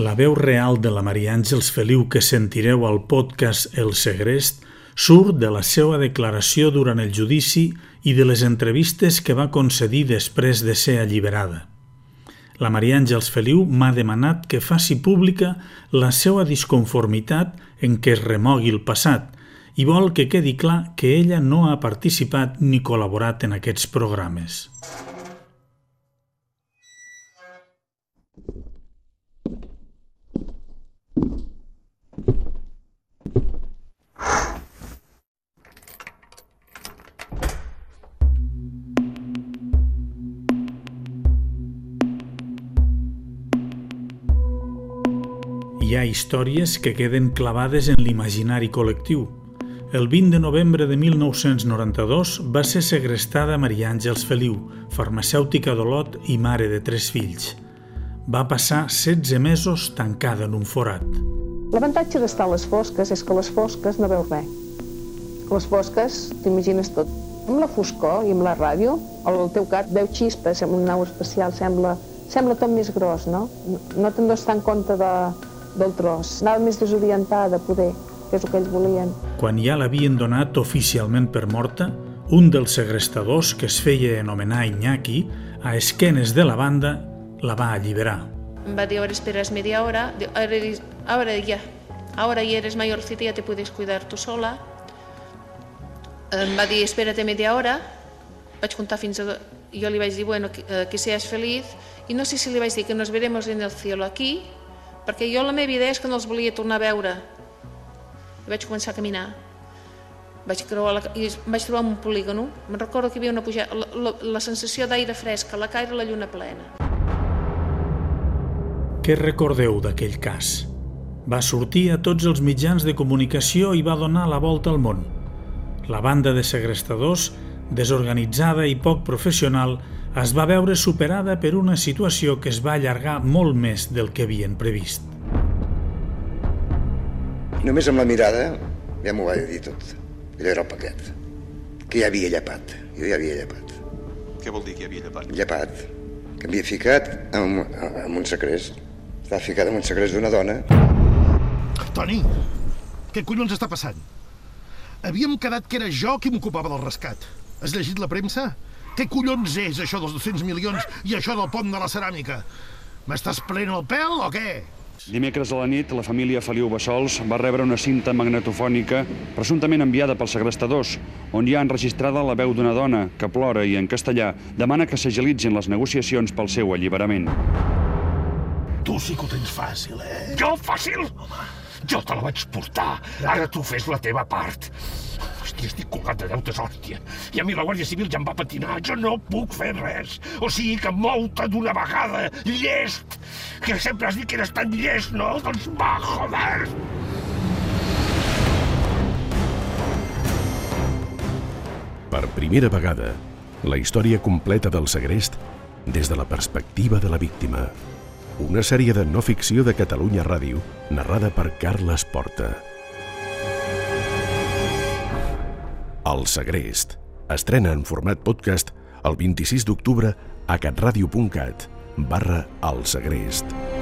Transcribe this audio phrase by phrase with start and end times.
[0.00, 4.62] La veu real de la Maria Àngels Feliu que sentireu al podcast El Segrest
[4.96, 7.66] surt de la seva declaració durant el judici
[8.08, 11.66] i de les entrevistes que va concedir després de ser alliberada.
[12.56, 15.52] La Maria Àngels Feliu m'ha demanat que faci pública
[15.92, 19.36] la seva disconformitat en què es remogui el passat
[19.76, 24.62] i vol que quedi clar que ella no ha participat ni col·laborat en aquests programes.
[45.90, 49.24] Hi ha històries que queden clavades en l'imaginari col·lectiu.
[49.98, 54.54] El 20 de novembre de 1992 va ser segrestada Maria Àngels Feliu,
[54.94, 57.48] farmacèutica d'Olot i mare de tres fills.
[58.30, 61.02] Va passar 16 mesos tancada en un forat.
[61.74, 64.46] L'avantatge d'estar a les fosques és que les fosques no veus res.
[65.50, 67.10] A les fosques t'imagines tot.
[67.48, 68.94] Amb la foscor i amb la ràdio,
[69.26, 71.98] el teu cap veu xispes, amb un nau espacial sembla,
[72.30, 73.48] sembla tot més gros, no?
[73.98, 75.14] No te'n dones tant compte de,
[75.78, 76.40] del tros.
[76.42, 77.90] Anava més desorientada, poder,
[78.30, 79.12] que és el que ells volien.
[79.40, 81.90] Quan ja l'havien donat oficialment per morta,
[82.30, 85.24] un dels segrestadors, que es feia anomenar Iñaki,
[85.62, 86.94] a esquenes de la banda,
[87.42, 88.20] la va alliberar.
[88.66, 90.58] Em va dir, ahora esperas media hora, ahora,
[91.06, 91.58] ahora ya,
[92.16, 94.58] ahora ya eres mayorcita, ya te puedes cuidar tú sola.
[96.30, 97.80] Em va dir, espérate media hora,
[98.60, 99.40] vaig comptar fins a...
[99.70, 101.66] Jo li vaig dir, bueno, que, eh, que seas feliz,
[102.10, 104.42] i no sé si li vaig dir que nos veremos en el cielo aquí,
[105.06, 107.14] perquè jo la meva idea és que no els volia tornar a veure.
[108.46, 109.28] I vaig començar a caminar.
[110.48, 112.48] Vaig, creuar la, i vaig trobar un polígono.
[112.68, 115.96] Me'n recordo que hi havia una pujada, la, la, la sensació d'aire fresc, la caire
[115.96, 116.70] la lluna plena.
[119.04, 120.64] Què recordeu d'aquell cas?
[121.30, 125.04] Va sortir a tots els mitjans de comunicació i va donar la volta al món.
[125.88, 127.30] La banda de segrestadors,
[127.70, 129.78] desorganitzada i poc professional,
[130.20, 134.26] es va veure superada per una situació que es va allargar molt més del que
[134.26, 135.06] havien previst.
[137.62, 138.44] Només amb la mirada
[139.04, 139.94] ja m'ho va dir tot.
[140.40, 141.10] Allò era el paquet.
[141.90, 142.74] Que ja havia llepat.
[142.98, 143.74] Jo ja havia llepat.
[144.40, 145.30] Què vol dir que havia llepat?
[145.36, 145.82] Llepat.
[146.40, 147.60] Que havia ficat en,
[148.06, 148.70] en un secret.
[149.22, 150.56] Estava ficat en un secret d'una dona.
[151.94, 152.22] Toni,
[153.14, 153.98] què collons està passant?
[155.06, 157.28] Havíem quedat que era jo qui m'ocupava del rescat.
[157.60, 158.54] Has llegit la premsa?
[158.96, 162.40] Què collons és això dels 200 milions i això del pont de la ceràmica?
[163.08, 164.60] M'estàs prenent el pèl o què?
[165.10, 169.02] Dimecres a la nit, la família Feliu Bassols va rebre una cinta magnetofònica
[169.36, 170.98] presumptament enviada pels segrestadors,
[171.32, 175.00] on hi ha enregistrada la veu d'una dona que plora i en castellà demana que
[175.00, 177.32] s'agilitzin les negociacions pel seu alliberament.
[178.84, 180.36] Tu sí que ho tens fàcil, eh?
[180.40, 181.04] Jo fàcil?
[181.16, 181.44] Home,
[181.88, 182.98] Jo te la vaig portar.
[183.24, 184.68] Ara tu fes la teva part.
[185.40, 187.00] Hòstia, estic colgat de deutes, hòstia.
[187.34, 188.78] I a mi la Guàrdia Civil ja em va patinar.
[188.84, 190.18] Jo no puc fer res.
[190.40, 192.26] O sigui que mou-te d'una vegada.
[192.44, 193.16] Llest!
[193.64, 195.32] Que sempre has dit que eres tan llest, no?
[195.44, 196.68] Doncs va, joder!
[202.10, 203.14] Per primera vegada,
[203.62, 205.38] la història completa del segrest
[205.86, 207.68] des de la perspectiva de la víctima.
[208.40, 212.48] Una sèrie de no ficció de Catalunya Ràdio, narrada per Carles Porta.
[216.10, 216.96] El Segrest
[217.30, 218.72] estrena en format podcast
[219.04, 220.14] el 26 d'octubre
[220.48, 221.68] a catradio.cat
[222.10, 223.79] barra El Segrest.